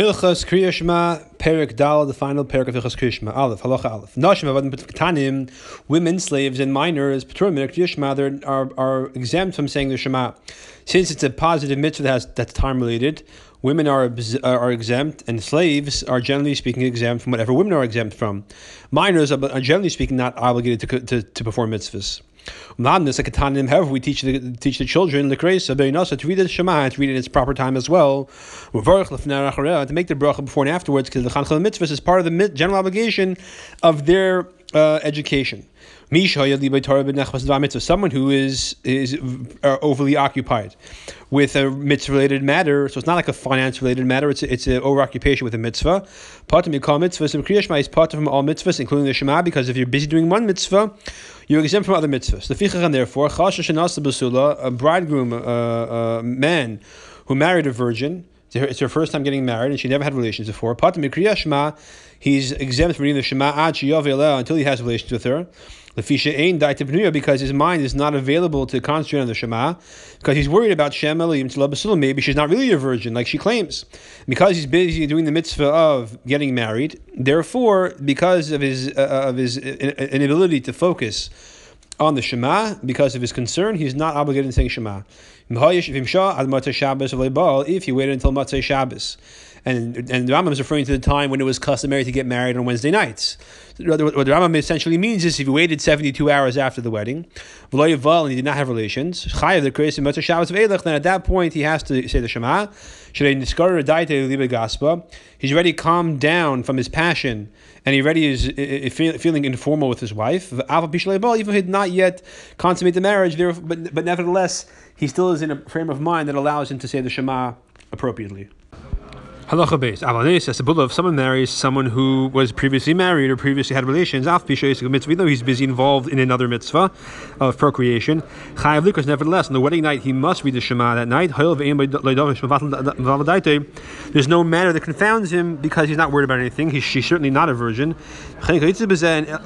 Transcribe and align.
Hilchas 0.00 0.46
Kriya 0.46 0.72
Shema, 0.72 1.18
Perik 1.36 1.76
Dal, 1.76 2.06
the 2.06 2.14
final 2.14 2.42
Perik 2.42 2.68
of 2.68 2.74
Hilchas 2.74 2.96
Kriya 2.96 3.12
Shema, 3.12 3.32
Aleph, 3.32 3.60
Halacha 3.60 3.90
Aleph. 3.90 4.14
Nashim 4.14 4.44
Avadim 4.48 4.70
Ketanim, 4.70 5.50
women, 5.88 6.18
slaves, 6.18 6.58
and 6.58 6.72
minors, 6.72 7.22
Peturim 7.22 7.52
Kriya 7.70 7.86
Shema, 7.86 8.14
they 8.14 8.40
are, 8.46 8.70
are 8.78 9.08
exempt 9.08 9.54
from 9.54 9.68
saying 9.68 9.90
the 9.90 9.98
Shema. 9.98 10.32
Since 10.86 11.10
it's 11.10 11.22
a 11.22 11.28
positive 11.28 11.76
mitzvah 11.76 12.04
that 12.04 12.12
has, 12.12 12.26
that's 12.28 12.54
time 12.54 12.80
related, 12.80 13.24
women 13.60 13.86
are, 13.86 14.10
are 14.42 14.72
exempt, 14.72 15.22
and 15.26 15.44
slaves 15.44 16.02
are 16.04 16.22
generally 16.22 16.54
speaking 16.54 16.82
exempt 16.84 17.22
from 17.22 17.32
whatever 17.32 17.52
women 17.52 17.74
are 17.74 17.84
exempt 17.84 18.16
from. 18.16 18.46
Minors 18.90 19.30
are, 19.30 19.52
are 19.52 19.60
generally 19.60 19.90
speaking 19.90 20.16
not 20.16 20.34
obligated 20.38 20.88
to, 20.88 21.00
to, 21.00 21.22
to 21.22 21.44
perform 21.44 21.72
mitzvahs. 21.72 22.22
However, 23.68 23.90
we 23.90 24.00
teach 24.00 24.22
the 24.22 24.56
teach 24.60 24.78
the 24.78 24.84
children 24.84 25.28
to 25.30 25.46
read 25.46 26.38
the 26.38 26.48
Shema 26.48 26.88
to 26.88 27.00
read 27.00 27.08
it 27.08 27.12
in 27.12 27.18
its 27.18 27.28
proper 27.28 27.54
time 27.54 27.76
as 27.76 27.88
well. 27.88 28.28
To 28.72 29.92
make 29.92 30.06
the 30.06 30.14
bracha 30.14 30.44
before 30.44 30.64
and 30.64 30.70
afterwards, 30.70 31.08
because 31.08 31.24
the 31.24 31.30
Chanchal 31.30 31.60
mitzvah 31.60 31.84
is 31.84 32.00
part 32.00 32.20
of 32.20 32.24
the 32.24 32.48
general 32.48 32.78
obligation 32.78 33.36
of 33.82 34.06
their 34.06 34.48
uh, 34.74 35.00
education. 35.02 35.66
Someone 37.80 38.10
who 38.10 38.30
is 38.30 38.76
is 38.82 39.16
uh, 39.62 39.78
overly 39.80 40.16
occupied 40.16 40.74
with 41.30 41.54
a 41.54 41.70
mitzvah 41.70 42.12
related 42.12 42.42
matter, 42.42 42.88
so 42.88 42.98
it's 42.98 43.06
not 43.06 43.14
like 43.14 43.28
a 43.28 43.32
finance 43.32 43.80
related 43.80 44.04
matter. 44.06 44.28
It's 44.28 44.42
a, 44.42 44.52
it's 44.52 44.66
an 44.66 44.82
over 44.82 45.00
occupation 45.00 45.44
with 45.44 45.54
a 45.54 45.58
mitzvah. 45.58 46.06
Part 46.48 46.66
of 46.66 46.72
mitzvahs 46.98 47.34
and 47.34 47.46
Kriya 47.46 47.62
Shema 47.62 47.76
is 47.76 47.86
part 47.86 48.10
from 48.10 48.26
all 48.26 48.42
mitzvahs, 48.42 48.80
including 48.80 49.06
the 49.06 49.12
Shema, 49.12 49.42
because 49.42 49.68
if 49.68 49.76
you're 49.76 49.86
busy 49.86 50.08
doing 50.08 50.28
one 50.28 50.46
mitzvah, 50.46 50.92
you're 51.46 51.62
exempt 51.62 51.86
from 51.86 51.94
other 51.94 52.08
mitzvahs. 52.08 52.48
The 52.48 52.56
and 52.84 52.92
therefore, 52.92 53.28
a 54.58 54.70
bridegroom, 54.70 55.32
a 55.32 55.36
uh, 55.36 56.18
uh, 56.18 56.22
man 56.22 56.80
who 57.26 57.36
married 57.36 57.66
a 57.68 57.72
virgin. 57.72 58.26
It's 58.52 58.80
her 58.80 58.88
first 58.88 59.12
time 59.12 59.22
getting 59.22 59.44
married, 59.44 59.70
and 59.70 59.78
she 59.78 59.88
never 59.88 60.02
had 60.02 60.14
relations 60.14 60.48
before. 60.48 60.74
Pat 60.74 60.96
me 60.96 61.08
kriya 61.08 61.32
Shma, 61.32 61.78
he's 62.18 62.52
exempt 62.52 62.96
from 62.96 63.04
reading 63.04 63.16
the 63.16 63.22
Shema 63.22 63.52
until 63.56 64.56
he 64.56 64.64
has 64.64 64.82
relations 64.82 65.12
with 65.12 65.24
her. 65.24 65.46
Lefisha 65.96 66.36
Ein 66.38 66.58
Daitipnuya, 66.58 67.12
Because 67.12 67.40
his 67.40 67.52
mind 67.52 67.82
is 67.82 67.94
not 67.94 68.14
available 68.14 68.66
to 68.66 68.80
concentrate 68.80 69.20
on 69.20 69.26
the 69.26 69.34
Shema, 69.34 69.74
because 70.18 70.36
he's 70.36 70.48
worried 70.48 70.72
about 70.72 70.94
Shem 70.94 71.18
Maybe 71.18 72.22
she's 72.22 72.36
not 72.36 72.48
really 72.48 72.70
a 72.70 72.78
virgin, 72.78 73.14
like 73.14 73.26
she 73.26 73.38
claims. 73.38 73.84
Because 74.26 74.56
he's 74.56 74.66
busy 74.66 75.06
doing 75.06 75.24
the 75.24 75.32
mitzvah 75.32 75.68
of 75.68 76.24
getting 76.26 76.54
married, 76.54 77.00
therefore, 77.16 77.94
because 78.04 78.50
of 78.50 78.60
his 78.60 78.88
uh, 78.96 79.28
of 79.28 79.36
his 79.36 79.58
inability 79.58 80.60
to 80.62 80.72
focus 80.72 81.30
on 82.00 82.14
the 82.14 82.22
Shema, 82.22 82.74
because 82.84 83.14
of 83.14 83.20
his 83.20 83.32
concern, 83.32 83.76
he's 83.76 83.94
not 83.94 84.16
obligated 84.16 84.46
in 84.46 84.52
saying 84.52 84.70
Shema. 84.70 85.02
If 85.50 87.84
he 87.84 87.92
waited 87.92 88.12
until 88.12 88.32
Motzei 88.32 88.62
Shabbos. 88.62 89.18
And, 89.64 89.96
and 90.10 90.28
the 90.28 90.32
Rambam 90.32 90.52
is 90.52 90.58
referring 90.58 90.84
to 90.86 90.92
the 90.92 90.98
time 90.98 91.30
when 91.30 91.40
it 91.40 91.44
was 91.44 91.58
customary 91.58 92.04
to 92.04 92.12
get 92.12 92.26
married 92.26 92.56
on 92.56 92.64
Wednesday 92.64 92.90
nights. 92.90 93.36
What 93.78 93.98
the 93.98 94.32
Rambam 94.32 94.56
essentially 94.56 94.98
means 94.98 95.24
is 95.24 95.38
if 95.40 95.46
you 95.46 95.52
waited 95.52 95.80
72 95.80 96.30
hours 96.30 96.56
after 96.56 96.80
the 96.80 96.90
wedding, 96.90 97.26
and 97.72 98.30
he 98.30 98.36
did 98.36 98.44
not 98.44 98.56
have 98.56 98.68
relations, 98.68 99.24
then 99.24 99.66
at 99.66 101.02
that 101.02 101.24
point 101.24 101.54
he 101.54 101.60
has 101.60 101.82
to 101.84 102.08
say 102.08 102.20
the 102.20 102.28
Shema. 102.28 102.66
He's 105.38 105.52
already 105.52 105.72
calmed 105.72 106.20
down 106.20 106.62
from 106.62 106.76
his 106.76 106.88
passion 106.88 107.50
and 107.86 107.94
he 107.94 108.02
already 108.02 108.26
is 108.26 108.92
feeling 108.92 109.44
informal 109.44 109.88
with 109.88 110.00
his 110.00 110.12
wife. 110.12 110.52
Even 110.52 110.60
if 110.62 111.46
he 111.46 111.54
had 111.54 111.68
not 111.68 111.90
yet 111.90 112.22
consummated 112.58 112.94
the 112.94 113.00
marriage, 113.00 113.38
but, 113.38 113.94
but 113.94 114.04
nevertheless, 114.04 114.66
he 114.96 115.06
still 115.06 115.32
is 115.32 115.42
in 115.42 115.50
a 115.50 115.56
frame 115.68 115.88
of 115.88 116.00
mind 116.00 116.28
that 116.28 116.34
allows 116.34 116.70
him 116.70 116.78
to 116.78 116.88
say 116.88 117.00
the 117.00 117.10
Shema 117.10 117.54
appropriately. 117.92 118.48
Halacha 119.50 119.80
base. 119.80 120.00
Avanes, 120.02 120.48
as 120.48 120.60
a 120.60 120.80
if 120.84 120.92
someone 120.92 121.16
marries 121.16 121.50
someone 121.50 121.86
who 121.86 122.28
was 122.28 122.52
previously 122.52 122.94
married 122.94 123.30
or 123.30 123.36
previously 123.36 123.74
had 123.74 123.84
relations, 123.84 124.28
af 124.28 124.48
mitzvah, 124.48 125.16
though 125.16 125.26
he's 125.26 125.42
busy 125.42 125.64
involved 125.64 126.08
in 126.08 126.20
another 126.20 126.46
mitzvah 126.46 126.88
of 127.40 127.58
procreation. 127.58 128.22
Chayav 128.54 128.88
likas, 128.88 129.08
nevertheless, 129.08 129.48
on 129.48 129.54
the 129.54 129.60
wedding 129.60 129.82
night, 129.82 130.02
he 130.02 130.12
must 130.12 130.44
read 130.44 130.54
the 130.54 130.60
Shema 130.60 130.94
that 130.94 131.08
night. 131.08 131.32
There's 134.12 134.28
no 134.28 134.44
matter 134.44 134.72
that 134.72 134.82
confounds 134.82 135.32
him 135.32 135.56
because 135.56 135.88
he's 135.88 135.98
not 135.98 136.12
worried 136.12 136.26
about 136.26 136.38
anything. 136.38 136.70
He's, 136.70 136.84
she's 136.84 137.06
certainly 137.06 137.30
not 137.30 137.48
a 137.48 137.54
virgin. 137.54 137.96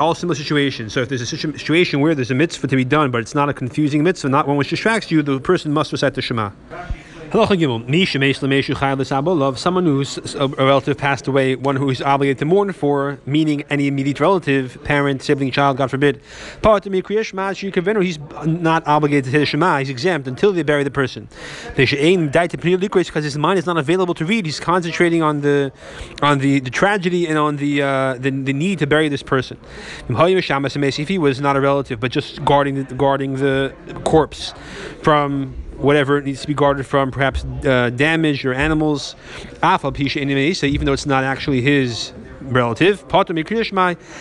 All 0.01 0.15
similar 0.15 0.35
situations. 0.35 0.93
So 0.93 1.01
if 1.01 1.09
there's 1.09 1.23
a 1.23 1.27
situation 1.27 2.01
where 2.01 2.15
there's 2.15 2.31
a 2.31 2.35
mitzvah 2.35 2.67
to 2.67 2.77
be 2.77 2.85
done, 2.85 3.11
but 3.11 3.23
it's 3.23 3.35
not 3.35 3.49
a 3.49 3.55
confusing 3.55 4.03
mitzvah, 4.03 4.29
not 4.29 4.47
one 4.47 4.59
which 4.59 4.69
distracts 4.69 5.11
you, 5.11 5.23
the 5.23 5.41
person 5.41 5.73
must 5.73 5.93
recite 5.93 6.13
the 6.13 6.21
Shema. 6.21 6.51
Someone 9.59 9.87
who's 9.87 10.35
a 10.37 10.47
relative 10.47 10.97
passed 10.97 11.27
away, 11.27 11.57
one 11.57 11.75
who 11.75 11.91
is 11.91 12.01
obligated 12.01 12.39
to 12.39 12.45
mourn 12.45 12.73
for, 12.73 13.19
meaning 13.27 13.65
any 13.71 13.89
immediate 13.89 14.21
relative, 14.21 14.79
parent, 14.85 15.21
sibling, 15.21 15.51
child, 15.51 15.79
God 15.79 15.91
forbid. 15.91 16.21
He's 16.63 18.19
not 18.47 18.87
obligated 18.87 19.25
to 19.25 19.31
say 19.33 19.39
the 19.39 19.47
Shema. 19.47 19.79
He's 19.79 19.91
exempt 19.91 20.29
until 20.29 20.53
they 20.53 20.63
bury 20.63 20.85
the 20.85 20.93
person. 20.93 21.29
Because 21.75 23.25
his 23.25 23.37
mind 23.37 23.59
is 23.59 23.67
not 23.67 23.79
available 23.79 24.15
to 24.15 24.25
read. 24.25 24.47
He's 24.47 24.61
concentrating 24.61 25.21
on 25.25 25.41
the 25.41 25.73
on 26.23 26.39
the, 26.39 26.61
the 26.61 26.71
tragedy 26.71 27.27
and 27.27 27.37
on 27.37 27.57
the, 27.57 27.83
uh, 27.83 28.15
the 28.15 28.31
the 28.31 28.53
need 28.53 28.79
to 28.79 28.87
bury 28.87 29.09
this 29.09 29.25
person. 29.25 29.59
If 30.09 31.09
he 31.09 31.19
was 31.19 31.41
not 31.41 31.57
a 31.57 31.61
relative, 31.61 31.99
but 31.99 32.13
just 32.13 32.45
guarding 32.45 32.85
the, 32.85 32.95
guarding 32.95 33.35
the 33.35 33.75
corpse 34.05 34.55
from 35.03 35.57
whatever 35.77 36.19
it 36.19 36.25
needs 36.25 36.41
to 36.43 36.47
be 36.47 36.55
guarded 36.55 36.87
from, 36.87 37.11
perhaps 37.11 37.45
uh, 37.45 37.91
damage 37.91 38.45
or 38.45 38.55
animals. 38.55 39.17
Even 39.63 40.87
though 40.87 40.93
it's 40.93 41.07
not 41.07 41.25
actually 41.25 41.61
his 41.61 42.13
relative. 42.45 43.05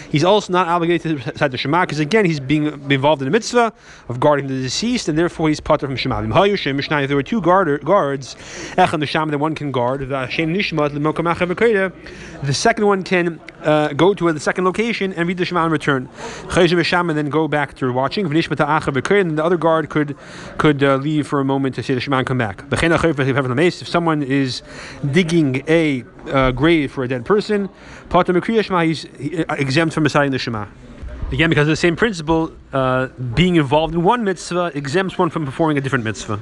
He's 0.09 0.23
also 0.23 0.53
not 0.53 0.67
obligated 0.67 1.19
to 1.19 1.31
recite 1.31 1.51
the 1.51 1.57
Shema 1.57 1.81
because 1.81 1.99
again 1.99 2.25
he's 2.25 2.39
being 2.39 2.65
involved 2.89 3.21
in 3.21 3.25
the 3.25 3.31
mitzvah 3.31 3.73
of 4.09 4.19
guarding 4.19 4.47
the 4.47 4.61
deceased, 4.61 5.09
and 5.09 5.17
therefore 5.17 5.49
he's 5.49 5.59
part 5.59 5.81
from 5.81 5.95
Shema. 5.95 6.23
If 6.23 7.07
there 7.07 7.15
were 7.15 7.23
two 7.23 7.41
guard, 7.41 7.83
guards, 7.83 8.35
the 8.75 9.37
one 9.37 9.55
can 9.55 9.71
guard. 9.71 10.09
The 10.09 10.27
second 12.53 12.85
one 12.85 13.03
can 13.03 13.41
uh, 13.63 13.93
go 13.93 14.13
to 14.13 14.31
the 14.31 14.39
second 14.39 14.65
location 14.65 15.13
and 15.13 15.27
read 15.27 15.37
the 15.37 15.45
Shema 15.45 15.63
and 15.63 15.71
return. 15.71 16.09
And 16.55 17.17
then 17.17 17.29
go 17.29 17.47
back 17.47 17.75
to 17.75 17.91
watching. 17.91 18.25
And 18.25 19.37
the 19.37 19.43
other 19.43 19.57
guard 19.57 19.89
could 19.89 20.15
could 20.57 20.83
uh, 20.83 20.95
leave 20.97 21.27
for 21.27 21.39
a 21.39 21.45
moment 21.45 21.75
to 21.75 21.83
say 21.83 21.93
the 21.93 21.99
Shema 21.99 22.19
and 22.19 22.27
come 22.27 22.37
back. 22.37 22.63
If 22.71 23.87
someone 23.87 24.23
is 24.23 24.61
digging 25.11 25.63
a 25.67 26.03
uh, 26.27 26.51
grave 26.51 26.91
for 26.91 27.03
a 27.03 27.07
dead 27.07 27.25
person, 27.25 27.69
he's 28.11 29.05
uh, 29.05 29.55
exempt 29.57 29.93
from 29.93 30.03
reciting 30.03 30.31
the 30.31 30.39
Shema. 30.39 30.67
Again, 31.31 31.49
because 31.49 31.63
of 31.63 31.71
the 31.71 31.75
same 31.75 31.95
principle, 31.95 32.51
uh, 32.73 33.07
being 33.33 33.55
involved 33.55 33.95
in 33.95 34.03
one 34.03 34.23
mitzvah 34.23 34.71
exempts 34.75 35.17
one 35.17 35.31
from 35.31 35.45
performing 35.45 35.77
a 35.79 35.81
different 35.81 36.05
mitzvah. 36.05 36.39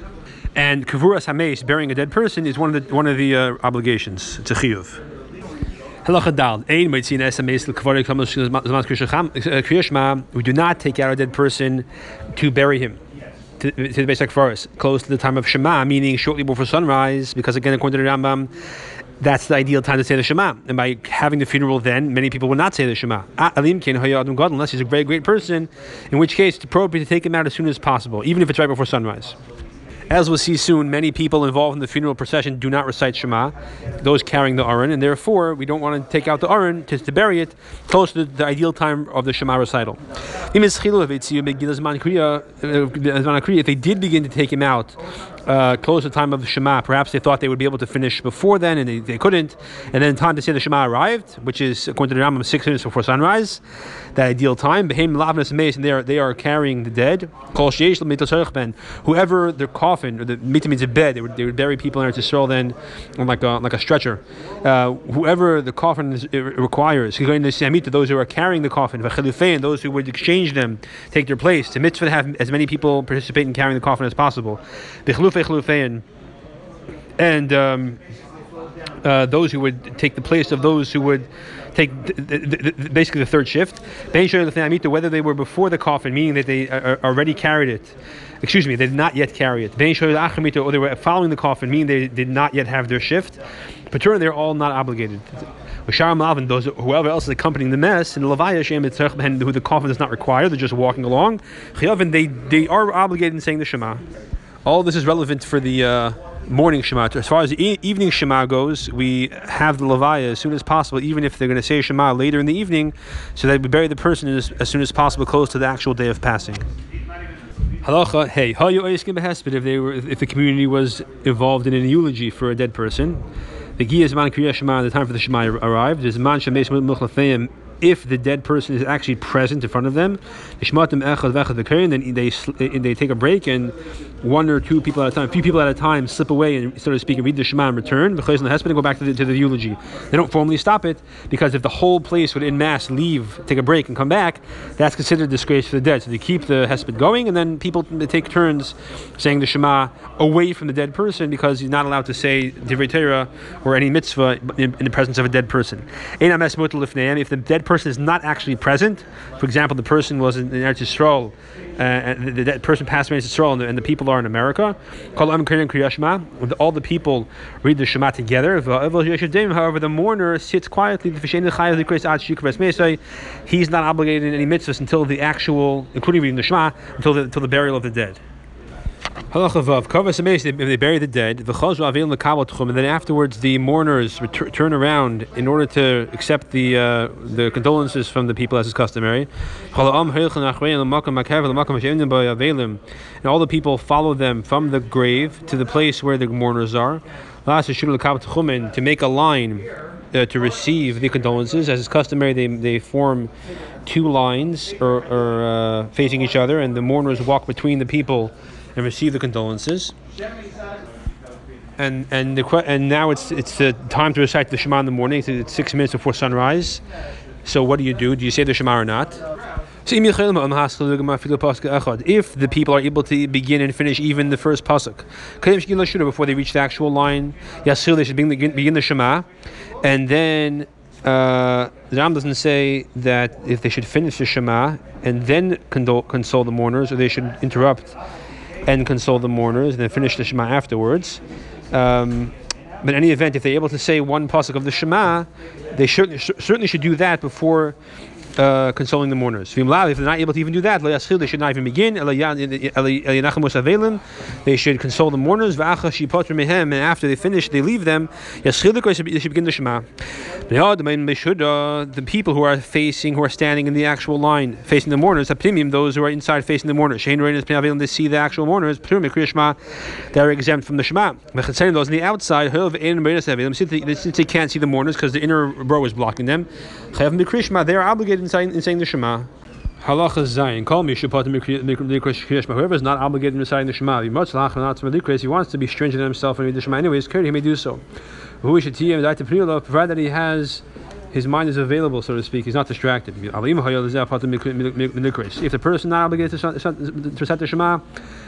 And 0.53 0.85
kavuras 0.85 1.27
hameis, 1.27 1.65
burying 1.65 1.91
a 1.91 1.95
dead 1.95 2.11
person, 2.11 2.45
is 2.45 2.57
one 2.57 2.75
of 2.75 2.87
the 2.87 2.93
one 2.93 3.07
of 3.07 3.17
the 3.17 3.35
uh, 3.35 3.57
obligations. 3.63 4.39
It's 4.39 4.51
a 4.51 4.55
chiyuv. 4.55 5.10
Halacha 6.05 6.35
dal. 6.35 6.63
Uh, 9.95 10.21
we 10.33 10.43
do 10.43 10.53
not 10.53 10.79
take 10.79 10.99
out 10.99 11.11
a 11.11 11.15
dead 11.15 11.31
person 11.31 11.85
to 12.35 12.51
bury 12.51 12.79
him 12.79 12.99
to, 13.59 13.71
to 13.71 14.05
the 14.05 14.11
Beis 14.11 14.31
forest, 14.31 14.67
close 14.79 15.03
to 15.03 15.09
the 15.09 15.17
time 15.17 15.37
of 15.37 15.47
Shema, 15.47 15.85
meaning 15.85 16.17
shortly 16.17 16.41
before 16.43 16.65
sunrise, 16.65 17.35
because 17.35 17.55
again, 17.55 17.73
according 17.73 17.99
to 17.99 18.03
the 18.03 18.09
Rambam, 18.09 18.49
that's 19.21 19.47
the 19.47 19.55
ideal 19.55 19.83
time 19.83 19.99
to 19.99 20.03
say 20.03 20.15
the 20.15 20.23
Shema. 20.23 20.55
And 20.67 20.75
by 20.75 20.97
having 21.03 21.37
the 21.37 21.45
funeral 21.45 21.79
then, 21.79 22.15
many 22.15 22.31
people 22.31 22.49
will 22.49 22.55
not 22.55 22.73
say 22.73 22.87
the 22.87 22.95
Shema. 22.95 23.21
Unless 23.37 24.71
he's 24.71 24.81
a 24.81 24.85
very 24.85 25.03
great 25.03 25.23
person, 25.23 25.69
in 26.11 26.17
which 26.17 26.33
case 26.35 26.55
it's 26.55 26.65
appropriate 26.65 27.03
to 27.03 27.09
take 27.09 27.23
him 27.23 27.35
out 27.35 27.45
as 27.45 27.53
soon 27.53 27.67
as 27.67 27.77
possible, 27.77 28.23
even 28.25 28.41
if 28.41 28.49
it's 28.49 28.57
right 28.57 28.65
before 28.65 28.87
sunrise. 28.87 29.35
As 30.11 30.29
we'll 30.29 30.37
see 30.37 30.57
soon, 30.57 30.91
many 30.91 31.13
people 31.13 31.45
involved 31.45 31.77
in 31.77 31.79
the 31.79 31.87
funeral 31.87 32.15
procession 32.15 32.59
do 32.59 32.69
not 32.69 32.85
recite 32.85 33.15
Shema, 33.15 33.51
those 34.01 34.21
carrying 34.21 34.57
the 34.57 34.65
Aron, 34.65 34.91
and 34.91 35.01
therefore 35.01 35.55
we 35.55 35.65
don't 35.65 35.79
want 35.79 36.03
to 36.03 36.11
take 36.11 36.27
out 36.27 36.41
the 36.41 36.51
Aron 36.51 36.83
to, 36.87 36.97
to 36.97 37.11
bury 37.13 37.39
it 37.39 37.55
close 37.87 38.11
to 38.11 38.25
the 38.25 38.45
ideal 38.45 38.73
time 38.73 39.07
of 39.07 39.23
the 39.23 39.31
Shema 39.31 39.55
recital. 39.55 39.97
If 40.53 40.83
they 43.65 43.75
did 43.75 44.01
begin 44.01 44.23
to 44.23 44.29
take 44.29 44.51
him 44.51 44.61
out 44.61 44.93
uh, 45.47 45.77
close 45.77 46.03
the 46.03 46.09
time 46.09 46.33
of 46.33 46.41
the 46.41 46.47
Shema. 46.47 46.81
Perhaps 46.81 47.11
they 47.11 47.19
thought 47.19 47.39
they 47.39 47.49
would 47.49 47.59
be 47.59 47.65
able 47.65 47.77
to 47.77 47.87
finish 47.87 48.21
before 48.21 48.59
then, 48.59 48.77
and 48.77 48.87
they, 48.87 48.99
they 48.99 49.17
couldn't. 49.17 49.55
And 49.93 50.03
then 50.03 50.15
time 50.15 50.35
to 50.35 50.41
say 50.41 50.51
the 50.51 50.59
Shema 50.59 50.87
arrived, 50.87 51.35
which 51.35 51.61
is 51.61 51.87
according 51.87 52.15
to 52.15 52.19
the 52.19 52.25
Rambam 52.25 52.45
six 52.45 52.65
minutes 52.65 52.83
before 52.83 53.03
sunrise, 53.03 53.61
that 54.15 54.27
ideal 54.27 54.55
time. 54.55 54.89
Behem 54.89 55.15
lavnas 55.15 55.51
and 55.51 55.83
they 55.83 55.91
are 55.91 56.03
they 56.03 56.19
are 56.19 56.33
carrying 56.33 56.83
the 56.83 56.89
dead. 56.89 57.29
Whoever 59.05 59.51
their 59.51 59.67
coffin 59.67 60.19
or 60.19 60.25
the 60.25 60.37
mita 60.37 60.69
means 60.69 60.81
a 60.81 60.87
bed, 60.87 61.15
they 61.15 61.21
would, 61.21 61.35
they 61.35 61.45
would 61.45 61.55
bury 61.55 61.77
people 61.77 62.01
in 62.01 62.11
to 62.11 62.19
Yisrael 62.19 62.47
then 62.47 62.73
on 63.17 63.27
like 63.27 63.43
a 63.43 63.59
like 63.61 63.73
a 63.73 63.79
stretcher. 63.79 64.23
Uh, 64.63 64.93
whoever 64.93 65.61
the 65.61 65.71
coffin 65.71 66.13
is, 66.13 66.31
requires, 66.33 67.17
going 67.17 67.43
to 67.43 67.89
those 67.89 68.09
who 68.09 68.17
are 68.17 68.25
carrying 68.25 68.61
the 68.61 68.69
coffin, 68.69 69.03
and 69.03 69.63
those 69.63 69.81
who 69.81 69.91
would 69.91 70.07
exchange 70.07 70.53
them, 70.53 70.79
take 71.11 71.27
their 71.27 71.37
place. 71.37 71.69
To 71.71 71.79
mitzvah 71.79 72.09
have 72.09 72.35
as 72.37 72.51
many 72.51 72.67
people 72.67 73.03
participate 73.03 73.47
in 73.47 73.53
carrying 73.53 73.75
the 73.75 73.81
coffin 73.81 74.05
as 74.05 74.13
possible 74.13 74.59
and 77.17 77.53
um, 77.53 77.99
uh, 79.03 79.25
those 79.25 79.51
who 79.51 79.59
would 79.59 79.97
take 79.97 80.15
the 80.15 80.21
place 80.21 80.51
of 80.51 80.61
those 80.61 80.91
who 80.91 81.01
would 81.01 81.27
take 81.73 81.91
basically 82.93 83.19
the 83.19 83.25
third 83.25 83.47
shift. 83.47 83.79
Whether 84.13 85.09
they 85.09 85.21
were 85.21 85.33
before 85.33 85.69
the 85.69 85.77
coffin, 85.77 86.13
meaning 86.13 86.33
that 86.35 86.45
they 86.45 86.69
already 86.69 87.33
carried 87.33 87.69
it. 87.69 87.95
Excuse 88.41 88.65
me, 88.67 88.75
they 88.75 88.87
did 88.87 88.95
not 88.95 89.15
yet 89.15 89.33
carry 89.33 89.65
it. 89.65 89.73
Or 90.57 90.71
they 90.71 90.77
were 90.77 90.95
following 90.95 91.29
the 91.29 91.35
coffin, 91.35 91.69
meaning 91.69 91.87
they 91.87 92.07
did 92.07 92.29
not 92.29 92.53
yet 92.53 92.67
have 92.67 92.87
their 92.87 92.99
shift. 92.99 93.39
Patur, 93.91 94.19
they're 94.19 94.33
all 94.33 94.53
not 94.53 94.71
obligated. 94.71 95.21
Those 95.87 96.65
whoever 96.65 97.09
else 97.09 97.23
is 97.23 97.29
accompanying 97.29 97.71
the 97.71 97.77
mess, 97.77 98.15
and 98.17 98.25
Levaya 98.25 99.41
who 99.41 99.51
the 99.51 99.61
coffin 99.61 99.87
does 99.89 99.99
not 99.99 100.09
require, 100.09 100.49
they're 100.49 100.57
just 100.57 100.73
walking 100.73 101.03
along. 101.03 101.41
They 101.79 102.27
they 102.27 102.67
are 102.67 102.93
obligated 102.93 103.33
in 103.33 103.41
saying 103.41 103.59
the 103.59 103.65
Shema. 103.65 103.97
All 104.63 104.83
this 104.83 104.95
is 104.95 105.05
relevant 105.05 105.43
for 105.43 105.59
the. 105.59 105.83
Uh, 105.83 106.11
morning 106.47 106.81
Shema. 106.81 107.07
As 107.13 107.27
far 107.27 107.43
as 107.43 107.51
the 107.51 107.63
e- 107.63 107.79
evening 107.81 108.09
Shema 108.09 108.45
goes, 108.45 108.91
we 108.91 109.29
have 109.43 109.77
the 109.77 109.85
Levaya 109.85 110.31
as 110.31 110.39
soon 110.39 110.53
as 110.53 110.63
possible, 110.63 110.99
even 110.99 111.23
if 111.23 111.37
they're 111.37 111.47
going 111.47 111.55
to 111.55 111.63
say 111.63 111.81
Shema 111.81 112.13
later 112.13 112.39
in 112.39 112.45
the 112.45 112.53
evening, 112.53 112.93
so 113.35 113.47
that 113.47 113.61
we 113.61 113.69
bury 113.69 113.87
the 113.87 113.95
person 113.95 114.27
as, 114.27 114.51
as 114.53 114.67
soon 114.67 114.81
as 114.81 114.91
possible, 114.91 115.25
close 115.25 115.49
to 115.49 115.59
the 115.59 115.67
actual 115.67 115.93
day 115.93 116.07
of 116.07 116.19
passing. 116.19 116.57
Halacha, 117.83 118.27
hey, 118.27 118.53
how 118.53 118.67
you 118.67 118.81
ayaskimbahes 118.81 119.43
but 119.43 119.53
if 119.53 119.63
they 119.63 119.79
were, 119.79 119.93
if 119.93 120.19
the 120.19 120.25
community 120.27 120.67
was 120.67 121.01
involved 121.25 121.67
in 121.67 121.73
an 121.73 121.87
eulogy 121.87 122.29
for 122.29 122.51
a 122.51 122.55
dead 122.55 122.73
person, 122.73 123.23
the 123.77 123.85
Giyas 123.85 124.13
Man 124.13 124.29
Kriya 124.29 124.53
Shema, 124.53 124.81
the 124.81 124.89
time 124.89 125.07
for 125.07 125.13
the 125.13 125.19
Shema 125.19 125.47
arrived. 125.47 126.03
There's 126.03 126.19
Man 126.19 126.39
Shemesh 126.39 126.69
Muchlafeim 126.69 127.49
if 127.81 128.07
the 128.07 128.17
dead 128.17 128.43
person 128.43 128.75
is 128.75 128.83
actually 128.83 129.15
present 129.15 129.63
in 129.63 129.69
front 129.69 129.87
of 129.87 129.93
them, 129.93 130.19
then 130.59 130.99
they 132.13 132.29
they 132.29 132.93
take 132.93 133.09
a 133.09 133.15
break 133.15 133.47
and 133.47 133.71
one 134.23 134.49
or 134.49 134.59
two 134.59 134.81
people 134.81 135.01
at 135.01 135.11
a 135.11 135.15
time, 135.15 135.29
a 135.29 135.31
few 135.31 135.41
people 135.41 135.59
at 135.59 135.67
a 135.67 135.73
time, 135.73 136.07
slip 136.07 136.29
away 136.29 136.57
and 136.57 136.79
so 136.79 136.91
to 136.91 136.99
speak 136.99 137.17
and 137.17 137.25
read 137.25 137.35
the 137.35 137.43
Shema 137.43 137.69
and 137.69 137.77
return. 137.77 138.17
And 138.17 138.73
go 138.75 138.81
back 138.81 138.99
to 138.99 139.03
the, 139.03 139.13
to 139.13 139.25
the 139.25 139.35
eulogy. 139.35 139.75
They 140.09 140.17
don't 140.17 140.31
formally 140.31 140.57
stop 140.57 140.85
it 140.85 141.01
because 141.29 141.55
if 141.55 141.61
the 141.61 141.69
whole 141.69 141.99
place 141.99 142.33
would 142.35 142.43
in 142.43 142.57
mass 142.57 142.89
leave, 142.89 143.41
take 143.47 143.57
a 143.57 143.63
break 143.63 143.87
and 143.87 143.97
come 143.97 144.09
back, 144.09 144.41
that's 144.77 144.95
considered 144.95 145.29
disgrace 145.29 145.67
for 145.67 145.77
the 145.77 145.81
dead. 145.81 146.03
So 146.03 146.11
they 146.11 146.17
keep 146.17 146.43
the 146.43 146.67
hesped 146.69 146.97
going 146.97 147.27
and 147.27 147.35
then 147.35 147.57
people 147.57 147.83
take 147.83 148.29
turns 148.29 148.75
saying 149.17 149.39
the 149.39 149.45
Shema 149.45 149.89
away 150.19 150.53
from 150.53 150.67
the 150.67 150.73
dead 150.73 150.93
person 150.93 151.29
because 151.29 151.59
he's 151.59 151.69
not 151.69 151.85
allowed 151.85 152.05
to 152.05 152.13
say 152.13 152.51
Divrei 152.51 152.89
Torah 152.89 153.27
or 153.65 153.75
any 153.75 153.89
mitzvah 153.89 154.39
in, 154.57 154.75
in, 154.75 154.85
the 154.85 154.91
presence 154.91 155.17
of 155.17 155.25
a 155.25 155.29
dead 155.29 155.49
person. 155.49 155.87
If 156.19 157.29
the 157.29 157.37
dead 157.37 157.65
person 157.71 157.89
is 157.89 157.97
not 157.97 158.23
actually 158.25 158.57
present, 158.57 159.05
for 159.39 159.45
example, 159.45 159.77
the 159.77 159.83
person 159.83 160.19
was 160.19 160.35
in, 160.35 160.53
in 160.53 160.61
Eretz 160.61 160.81
Yisrael, 160.81 161.31
uh, 161.79 161.81
and 161.81 162.35
the, 162.35 162.43
the, 162.43 162.59
person 162.59 162.85
passed 162.85 163.09
away 163.09 163.17
in 163.17 163.23
Yisrael, 163.23 163.53
and 163.53 163.61
the, 163.61 163.67
and 163.69 163.77
the 163.77 163.81
people 163.81 164.09
are 164.09 164.19
in 164.19 164.25
America. 164.25 164.75
All 165.17 165.27
the 166.73 166.81
people 166.81 167.29
read 167.63 167.77
the 167.77 167.85
Shema 167.85 168.11
together. 168.11 168.61
However, 168.61 169.79
the 169.79 169.89
mourner 169.89 170.37
sits 170.37 170.67
quietly. 170.67 171.11
He's 171.11 171.33
not 173.69 173.83
obligated 173.85 174.23
in 174.23 174.33
any 174.33 174.45
mitzvahs 174.45 174.81
until 174.81 175.05
the 175.05 175.21
actual, 175.21 175.87
including 175.93 176.23
reading 176.23 176.35
the 176.35 176.43
Shema, 176.43 176.71
until 176.97 177.13
the, 177.13 177.21
until 177.21 177.41
the 177.41 177.47
burial 177.47 177.77
of 177.77 177.83
the 177.83 177.89
dead. 177.89 178.19
Halacha 179.31 179.63
they 180.57 180.75
bury 180.75 180.99
the 180.99 181.07
dead, 181.07 181.37
The 181.37 181.53
and 182.59 182.77
then 182.77 182.83
afterwards 182.83 183.39
the 183.39 183.57
mourners 183.59 184.19
turn 184.51 184.73
around 184.73 185.25
in 185.37 185.47
order 185.47 185.65
to 185.67 186.09
accept 186.11 186.51
the 186.51 186.75
uh, 186.75 187.07
the 187.23 187.49
condolences 187.49 188.09
from 188.09 188.27
the 188.27 188.33
people 188.33 188.57
as 188.57 188.67
is 188.67 188.73
customary. 188.73 189.29
And 189.73 189.79
all 193.25 193.39
the 193.39 193.47
people 193.47 193.77
follow 193.77 194.13
them 194.13 194.43
from 194.43 194.71
the 194.71 194.81
grave 194.81 195.45
to 195.45 195.55
the 195.55 195.65
place 195.65 196.03
where 196.03 196.17
the 196.17 196.27
mourners 196.27 196.75
are. 196.75 197.01
To 197.45 198.81
make 198.81 199.01
a 199.01 199.07
line 199.07 199.69
uh, 200.13 200.25
to 200.25 200.39
receive 200.41 200.99
the 200.99 201.07
condolences, 201.07 201.69
as 201.69 201.79
is 201.79 201.87
customary, 201.87 202.33
they, 202.33 202.47
they 202.47 202.79
form 202.79 203.29
two 203.85 204.11
lines 204.11 204.73
or, 204.81 205.05
or 205.05 205.45
uh, 205.45 205.87
facing 205.93 206.21
each 206.21 206.35
other, 206.35 206.59
and 206.59 206.75
the 206.75 206.81
mourners 206.81 207.21
walk 207.21 207.47
between 207.47 207.79
the 207.79 207.85
people 207.85 208.29
and 208.75 208.85
receive 208.85 209.13
the 209.13 209.19
condolences. 209.19 209.93
And 211.77 212.05
and 212.11 212.37
the 212.37 212.45
and 212.65 212.89
now 212.89 213.11
it's 213.11 213.31
it's 213.31 213.57
the 213.57 213.73
time 213.89 214.13
to 214.13 214.21
recite 214.21 214.49
the 214.49 214.57
Shema 214.57 214.79
in 214.79 214.85
the 214.85 214.91
morning. 214.91 215.23
It's 215.25 215.53
six 215.53 215.73
minutes 215.73 215.93
before 215.93 216.13
sunrise. 216.13 216.81
So 217.43 217.63
what 217.63 217.77
do 217.77 217.83
you 217.83 217.93
do? 217.93 218.15
Do 218.15 218.23
you 218.23 218.31
say 218.31 218.43
the 218.43 218.53
Shema 218.53 218.77
or 218.77 218.85
not? 218.85 219.19
If 219.87 220.03
the 222.35 222.47
people 222.51 222.75
are 222.75 222.79
able 222.79 223.03
to 223.03 223.27
begin 223.27 223.61
and 223.61 223.75
finish 223.75 223.99
even 223.99 224.29
the 224.29 224.37
first 224.37 224.63
pasuk, 224.63 225.03
before 226.05 226.25
they 226.27 226.35
reach 226.35 226.53
the 226.53 226.59
actual 226.59 226.91
line, 226.91 227.33
they 227.65 227.73
should 227.75 228.15
begin, 228.15 228.51
begin 228.51 228.73
the 228.75 228.81
Shema, 228.81 229.23
and 229.83 230.07
then 230.07 230.67
uh, 231.03 231.69
the 231.89 231.97
Ram 231.97 232.13
doesn't 232.13 232.35
say 232.35 232.85
that 232.95 233.39
if 233.47 233.61
they 233.61 233.69
should 233.69 233.85
finish 233.85 234.19
the 234.19 234.25
Shema 234.25 234.77
and 235.01 235.23
then 235.23 235.57
condole, 235.71 236.03
console 236.03 236.43
the 236.43 236.51
mourners, 236.51 236.91
or 236.91 236.95
they 236.95 237.07
should 237.07 237.35
interrupt 237.41 237.95
and 238.67 238.85
console 238.85 239.19
the 239.19 239.29
mourners, 239.29 239.75
and 239.75 239.81
then 239.81 239.89
finish 239.89 240.17
the 240.17 240.23
Shema 240.23 240.47
afterwards. 240.47 241.21
Um, 241.71 242.33
but 242.83 242.89
in 242.89 242.95
any 242.95 243.11
event, 243.11 243.35
if 243.35 243.43
they're 243.43 243.53
able 243.53 243.69
to 243.69 243.77
say 243.77 244.01
one 244.01 244.27
pasuk 244.27 244.55
of 244.55 244.63
the 244.63 244.71
Shema, 244.71 245.25
they 245.73 245.85
should, 245.85 246.19
certainly 246.19 246.67
should 246.67 246.81
do 246.81 246.95
that 246.95 247.21
before 247.21 247.75
uh, 248.37 248.71
consoling 248.73 249.09
the 249.09 249.15
mourners. 249.15 249.57
If 249.57 249.67
they're 249.67 250.05
not 250.05 250.19
able 250.19 250.33
to 250.33 250.39
even 250.39 250.53
do 250.53 250.61
that, 250.61 250.81
they 250.81 251.27
should 251.27 251.39
not 251.39 251.49
even 251.49 251.63
begin. 251.63 251.93
They 254.45 254.55
should 254.55 254.79
console 254.79 255.11
the 255.11 255.17
mourners. 255.17 255.59
And 255.59 256.73
after 256.73 257.07
they 257.07 257.15
finish, 257.15 257.49
they 257.49 257.61
leave 257.61 257.85
them. 257.85 258.09
They 258.43 258.51
should 258.51 258.73
begin 258.73 259.43
the 259.43 259.51
Shema. 259.51 259.81
The 260.49 262.03
people 262.05 262.33
who 262.33 262.43
are 262.43 262.57
facing, 262.57 263.13
who 263.13 263.23
are 263.23 263.29
standing 263.29 263.67
in 263.67 263.73
the 263.73 263.85
actual 263.85 264.19
line, 264.19 264.57
facing 264.63 264.89
the 264.89 264.97
mourners, 264.97 265.27
those 265.27 265.95
who 265.95 266.03
are 266.03 266.09
inside 266.09 266.45
facing 266.45 266.67
the 266.67 266.73
mourners, 266.73 267.03
they 267.05 267.87
see 267.87 268.07
the 268.07 268.17
actual 268.17 268.45
mourners, 268.45 268.79
they're 268.79 270.31
exempt 270.31 270.65
from 270.65 270.77
the 270.77 270.83
Shema. 270.83 271.13
Those 271.33 271.87
on 271.87 271.91
the 271.91 272.01
outside, 272.01 272.51
since 272.51 274.17
they 274.17 274.23
can't 274.23 274.51
see 274.51 274.59
the 274.59 274.67
mourners 274.67 274.95
because 274.95 275.11
the 275.13 275.21
inner 275.21 275.47
row 275.47 275.83
is 275.85 275.93
blocking 275.93 276.25
them, 276.25 276.47
they 276.97 277.05
are 277.05 277.81
obligated 277.81 278.20
in 278.21 278.29
saying, 278.29 278.53
in 278.53 278.61
saying 278.61 278.77
the 278.77 278.85
Shema. 278.85 279.23
Halacha 279.83 280.23
Zayin. 280.23 280.65
Call 280.65 280.83
me 280.83 280.93
Whoever 280.95 282.75
is 282.75 282.81
not 282.83 282.99
obligated 282.99 283.33
in 283.33 283.39
reciting 283.39 283.67
the 283.67 283.73
Shema, 283.73 284.01
he 284.01 284.09
wants 285.27 285.51
to 285.51 285.57
be 285.57 285.67
stringent 285.67 286.01
on 286.01 286.05
himself 286.05 286.37
and 286.39 286.45
read 286.45 286.55
the 286.55 286.61
Shema 286.61 286.77
anyways, 286.77 287.07
he 287.07 287.31
may 287.31 287.41
do 287.41 287.55
so. 287.55 287.79
Provided 288.41 289.89
that 289.89 289.97
he 289.97 290.09
has 290.09 290.61
his 291.11 291.27
mind 291.27 291.49
is 291.49 291.57
available, 291.57 292.01
so 292.01 292.15
to 292.15 292.23
speak. 292.23 292.45
He's 292.45 292.53
not 292.53 292.67
distracted. 292.67 293.15
If 293.17 293.21
the 295.51 295.59
person 295.61 295.89
not 295.89 296.05
obligated 296.05 296.39
to 296.39 296.47
recite 297.19 297.39
the 297.39 297.47
Shema 297.47 297.79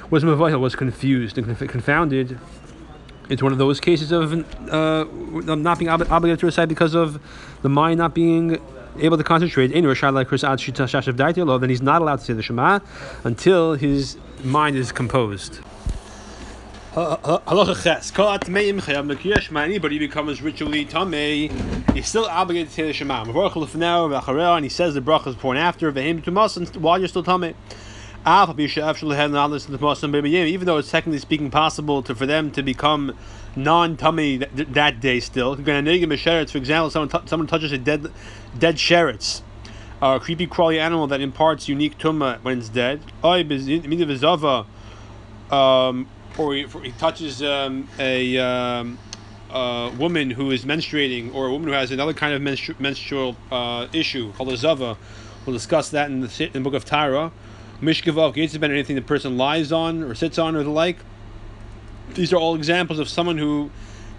was 0.10 0.26
was 0.26 0.76
confused 0.76 1.38
and 1.38 1.58
confounded, 1.70 2.38
it's 3.30 3.42
one 3.42 3.54
of 3.54 3.58
those 3.58 3.80
cases 3.80 4.12
of 4.12 4.34
uh, 4.70 5.06
not 5.46 5.80
being 5.80 5.90
obligated 5.90 6.40
to 6.40 6.46
recite 6.46 6.68
because 6.68 6.94
of 6.94 7.22
the 7.62 7.70
mind 7.70 8.00
not 8.00 8.14
being 8.14 8.60
able 9.00 9.18
to 9.18 9.24
concentrate 9.24 9.72
in 9.72 9.86
Rosh 9.86 10.04
Hashanah 10.04 11.60
then 11.60 11.70
he's 11.70 11.82
not 11.82 12.02
allowed 12.02 12.20
to 12.20 12.26
say 12.26 12.34
the 12.34 12.42
Shema 12.42 12.80
until 13.24 13.74
his 13.74 14.18
mind 14.44 14.76
is 14.76 14.92
composed. 14.92 15.60
Anybody 16.96 17.20
becomes 20.00 20.42
ritually 20.42 20.86
tamei, 20.86 21.94
he's 21.94 22.08
still 22.08 22.26
obligated 22.26 22.70
to 22.70 22.74
say 22.74 22.84
the 22.84 22.94
Shema. 22.94 23.24
And 23.24 24.66
he 24.66 24.70
says 24.70 24.94
the 24.94 25.02
brachas 25.02 25.34
before 25.34 25.56
and 25.56 25.60
after, 25.60 25.92
while 25.92 27.00
you're 27.00 27.08
still 27.08 27.24
tamei. 27.24 27.56
Even 28.26 28.56
though 30.66 30.78
it's 30.78 30.92
technically 30.92 31.20
speaking 31.20 31.52
possible 31.52 32.02
to, 32.04 32.16
for 32.16 32.26
them 32.26 32.52
to 32.52 32.64
become 32.64 33.18
non-tummy 33.56 34.38
that, 34.38 34.74
that 34.74 35.02
day 35.02 35.20
still. 35.20 35.56
For 35.56 35.62
example, 35.62 36.90
someone, 36.90 37.10
t- 37.10 37.20
someone 37.26 37.48
touches 37.48 37.72
a 37.72 37.78
dead 37.78 38.12
dead 38.58 38.76
sheretz, 38.76 39.42
a 40.02 40.20
creepy 40.20 40.48
crawly 40.48 40.80
animal 40.80 41.08
that 41.08 41.22
imparts 41.22 41.68
unique 41.68 41.98
tumma 41.98 42.42
when 42.44 42.60
it's 42.60 42.70
dead. 42.70 43.02
Um, 45.52 46.08
or 46.38 46.56
he, 46.56 46.66
he 46.66 46.92
touches 46.94 47.44
um, 47.44 47.90
a 48.00 48.38
um, 48.38 48.98
woman 49.98 50.32
who 50.32 50.52
is 50.52 50.66
menstruating, 50.66 51.36
or 51.36 51.48
a 51.48 51.52
woman 51.52 51.68
who 51.68 51.74
has 51.74 51.92
another 51.92 52.14
kind 52.14 52.34
of 52.34 52.42
menstru- 52.42 52.80
menstrual 52.80 53.36
uh, 53.52 53.88
issue 53.94 54.32
called 54.34 54.50
a 54.50 54.58
zava. 54.58 54.98
We'll 55.46 55.54
discuss 55.54 55.90
that 55.90 56.10
in 56.10 56.22
the, 56.22 56.46
in 56.46 56.54
the 56.54 56.62
book 56.62 56.74
of 56.74 56.86
Taharah. 56.86 57.32
Mishkavav 57.84 58.34
gates 58.34 58.56
about 58.56 58.72
anything 58.72 58.96
the 58.96 59.02
person 59.02 59.38
lies 59.38 59.72
on 59.72 60.04
or 60.04 60.16
sits 60.16 60.38
on 60.40 60.56
or 60.56 60.64
the 60.64 60.70
like. 60.70 60.98
These 62.14 62.34
are 62.34 62.38
all 62.38 62.56
examples 62.56 63.00
of 63.00 63.08
someone 63.10 63.38
who, 63.38 63.72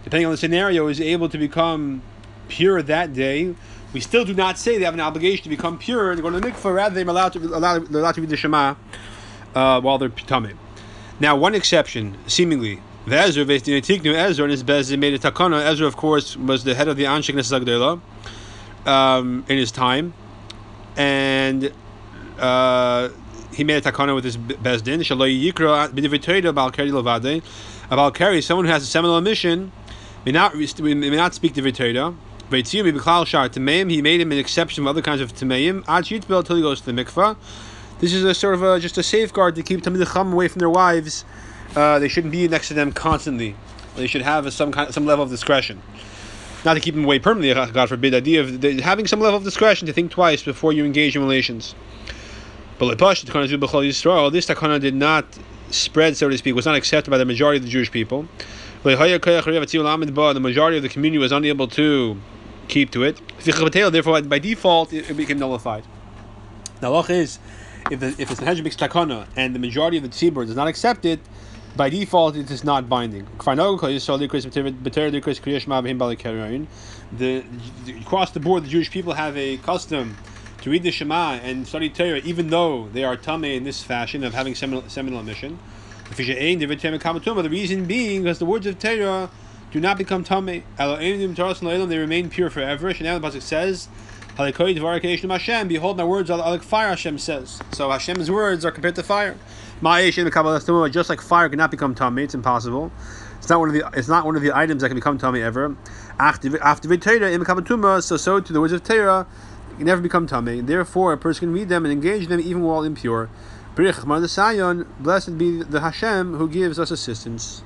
depending 0.05 0.27
on 0.27 0.33
the 0.33 0.39
scenario, 0.39 0.89
is 0.89 1.01
able 1.01 1.29
to 1.29 1.39
become 1.39 2.03
pure 2.49 2.83
that 2.83 3.13
day. 3.13 3.55
We 3.93 4.01
still 4.01 4.25
do 4.25 4.35
not 4.35 4.59
say 4.59 4.79
they 4.79 4.85
have 4.85 4.95
an 4.95 5.01
obligation 5.01 5.45
to 5.45 5.49
become 5.49 5.79
pure 5.79 6.11
and 6.11 6.21
go 6.21 6.31
to 6.31 6.41
the 6.41 6.51
mikvah. 6.51 6.75
Rather, 6.75 6.95
they're 6.95 7.09
allowed 7.09 7.33
to 7.35 7.39
allow, 7.39 7.79
they're 7.79 8.01
allowed 8.01 8.15
to 8.17 8.21
read 8.21 8.31
the 8.31 8.37
Shema 8.37 8.75
uh, 9.55 9.81
while 9.81 9.99
they're 9.99 10.09
tamim. 10.09 10.57
Now, 11.21 11.37
one 11.37 11.55
exception, 11.55 12.19
seemingly, 12.27 12.81
The 13.07 13.19
Ezra, 13.19 13.45
Tiknu 13.45 14.15
Ezra, 14.15 14.45
and 14.45 14.51
his 14.51 14.65
Beis 14.65 14.89
Din 14.89 14.99
made 14.99 15.13
a 15.15 15.19
takana. 15.19 15.65
Ezra, 15.65 15.87
of 15.87 15.97
course, 15.97 16.37
was 16.37 16.65
the 16.65 16.75
head 16.75 16.89
of 16.89 16.97
the 16.97 17.05
Anshei 17.05 17.35
Knesses 17.35 17.53
Hagdolah 17.53 18.01
um, 18.89 19.45
in 19.49 19.59
his 19.59 19.71
time, 19.71 20.15
and 20.97 21.71
uh, 22.39 23.11
he 23.55 23.65
made 23.65 23.85
a 23.85 23.93
takana 23.93 24.15
with 24.15 24.25
his 24.25 24.37
Beis 24.37 24.83
Din. 24.83 25.01
Shaloi 25.01 25.53
Yikra 25.53 26.55
bal 26.55 26.71
keri 26.71 26.91
levade. 26.91 27.43
About 27.91 28.15
keri, 28.15 28.43
someone 28.43 28.67
who 28.67 28.73
has 28.73 28.83
a 28.83 28.87
seminal 28.87 29.19
emission, 29.19 29.73
may 30.25 30.33
not 30.33 30.55
may 30.55 31.11
not 31.17 31.35
speak 31.35 31.55
divrei 31.55 31.75
Torah. 31.75 32.15
Veitziyim 32.51 32.93
b'klal 32.93 33.27
shar 33.27 33.49
tameim. 33.49 33.91
He 33.91 34.03
made 34.03 34.21
him 34.21 34.33
an 34.33 34.39
exception 34.39 34.85
of 34.85 34.89
other 34.89 35.03
kinds 35.03 35.21
of 35.21 35.33
tameim. 35.35 35.85
Ad 35.89 36.05
yitbel 36.05 36.41
until 36.41 36.57
he 36.57 36.63
goes 36.63 36.81
to 36.81 36.93
the 36.93 37.05
mikvah. 37.05 37.37
This 38.01 38.13
is 38.13 38.25
a 38.25 38.35
sort 38.35 38.55
of 38.55 38.63
a, 38.63 38.81
just 38.81 38.99
a 38.99 39.03
safeguard 39.03 39.55
to 39.55 39.63
keep 39.63 39.81
Tamid 39.81 40.33
away 40.33 40.49
from 40.49 40.59
their 40.59 40.69
wives 40.69 41.25
uh, 41.77 41.99
they 41.99 42.09
shouldn't 42.09 42.33
be 42.33 42.47
next 42.49 42.69
to 42.69 42.75
them 42.75 42.93
constantly. 42.93 43.57
They 43.97 44.07
should 44.07 44.23
have 44.23 44.47
a, 44.47 44.51
some 44.51 44.73
kind, 44.73 44.93
some 44.93 45.07
level 45.07 45.25
of 45.25 45.31
discretion. 45.31 45.83
Not 46.65 46.75
to 46.75 46.81
keep 46.81 46.95
them 46.95 47.05
away 47.05 47.19
permanently, 47.19 47.73
God 47.73 47.89
forbid. 47.89 48.13
The 48.13 48.19
idea 48.19 48.41
of 48.41 48.63
having 48.81 49.07
some 49.07 49.21
level 49.21 49.37
of 49.37 49.45
discretion 49.45 49.87
to 49.87 49.93
think 49.93 50.11
twice 50.11 50.43
before 50.43 50.73
you 50.73 50.85
engage 50.85 51.15
in 51.15 51.23
relations. 51.23 51.75
But 52.89 52.99
this 52.99 54.47
takana 54.47 54.81
did 54.81 54.95
not 54.95 55.25
spread, 55.71 56.17
so 56.17 56.29
to 56.29 56.39
speak, 56.39 56.55
was 56.55 56.67
not 56.67 56.75
accepted 56.75 57.11
by 57.11 57.19
the 57.19 57.25
majority 57.25 57.59
of 57.59 57.65
the 57.65 57.71
Jewish 57.71 57.91
people. 57.91 58.29
The 58.83 58.97
majority 60.41 60.77
of 60.77 60.83
the 60.83 60.89
community 60.89 61.19
was 61.19 61.33
unable 61.33 61.69
to 61.69 62.21
keep 62.69 62.91
to 62.91 63.03
it. 63.05 63.21
Therefore, 63.45 64.23
by 64.23 64.39
default, 64.39 64.93
it 64.93 65.17
became 65.17 65.39
nullified. 65.39 65.85
The 66.81 66.89
halach 66.89 67.11
is, 67.11 67.39
if 67.91 68.01
the, 68.01 68.15
if 68.19 68.29
the 68.29 68.37
Sanhedrin 68.37 68.67
takana 68.67 69.27
and 69.37 69.55
the 69.55 69.59
majority 69.59 69.97
of 69.97 70.03
the 70.03 70.09
tzibur 70.11 70.47
does 70.47 70.57
not 70.57 70.69
accept 70.69 71.05
it, 71.05 71.21
by 71.77 71.89
default 71.89 72.37
it 72.37 72.51
is 72.51 72.63
not 72.63 72.89
binding. 72.89 73.27
The, 77.17 77.45
across 78.01 78.31
the 78.31 78.41
board, 78.41 78.65
the 78.65 78.69
Jewish 78.69 78.91
people 78.91 79.13
have 79.13 79.37
a 79.37 79.57
custom 79.59 80.17
to 80.65 80.71
read 80.71 80.83
the 80.83 80.91
Shema 80.91 81.35
and 81.43 81.69
study 81.69 81.91
Torah, 81.91 82.21
even 82.25 82.49
though 82.49 82.89
they 82.89 83.05
are 83.05 83.17
tame 83.17 83.45
in 83.45 83.65
this 83.65 83.83
fashion 83.83 84.25
of 84.25 84.33
having 84.33 84.55
seminal, 84.55 84.83
seminal 84.89 85.21
emission. 85.21 85.59
The 86.17 87.49
reason 87.51 87.85
being 87.85 88.23
because 88.23 88.39
the 88.39 88.47
words 88.47 88.65
of 88.65 88.79
Torah 88.79 89.29
do 89.73 89.79
not 89.79 89.99
become 89.99 90.25
tame. 90.25 90.65
They 90.79 91.99
remain 91.99 92.31
pure 92.31 92.49
forever. 92.49 92.95
Chanel 92.95 93.21
the 93.21 93.29
pasuk 93.29 93.43
says. 93.43 93.89
Behold, 95.69 95.99
my 95.99 96.05
words 96.05 96.31
are 96.31 96.39
like 96.39 96.63
fire. 96.63 96.89
Hashem 96.89 97.19
says. 97.19 97.61
So 97.73 97.91
Hashem's 97.91 98.31
words 98.31 98.65
are 98.65 98.71
compared 98.71 98.95
to 98.95 99.03
fire. 99.03 99.37
Just 99.83 101.11
like 101.11 101.21
fire 101.21 101.51
cannot 101.51 101.73
become 101.73 101.95
tummy, 101.95 102.23
it's 102.23 102.35
impossible. 102.35 102.91
It's 103.37 103.51
not 103.51 103.61
one 103.61 103.69
of 103.69 103.75
the. 103.75 103.87
It's 103.93 104.09
not 104.09 104.25
one 104.25 104.35
of 104.35 104.41
the 104.41 104.57
items 104.57 104.81
that 104.81 104.89
can 104.89 104.97
become 104.97 105.19
tummy 105.19 105.43
ever. 105.43 105.77
After 106.19 106.49
Torah, 106.97 108.01
so 108.01 108.17
so 108.17 108.41
to 108.41 108.53
the 108.53 108.61
words 108.63 108.73
of 108.73 108.83
Torah, 108.83 109.27
can 109.77 109.87
never 109.87 110.01
become 110.01 110.27
tummy. 110.27 110.61
Therefore, 110.61 111.13
a 111.13 111.19
person 111.19 111.49
can 111.49 111.53
read 111.53 111.69
them 111.69 111.85
and 111.85 111.93
engage 111.93 112.29
them 112.29 112.41
even 112.41 112.63
while 112.63 112.83
impure. 112.85 113.29
Blessed 113.75 115.39
be 115.39 115.63
the 115.63 115.81
Hashem 115.81 116.35
who 116.35 116.49
gives 116.49 116.79
us 116.79 116.91
assistance. 116.91 117.63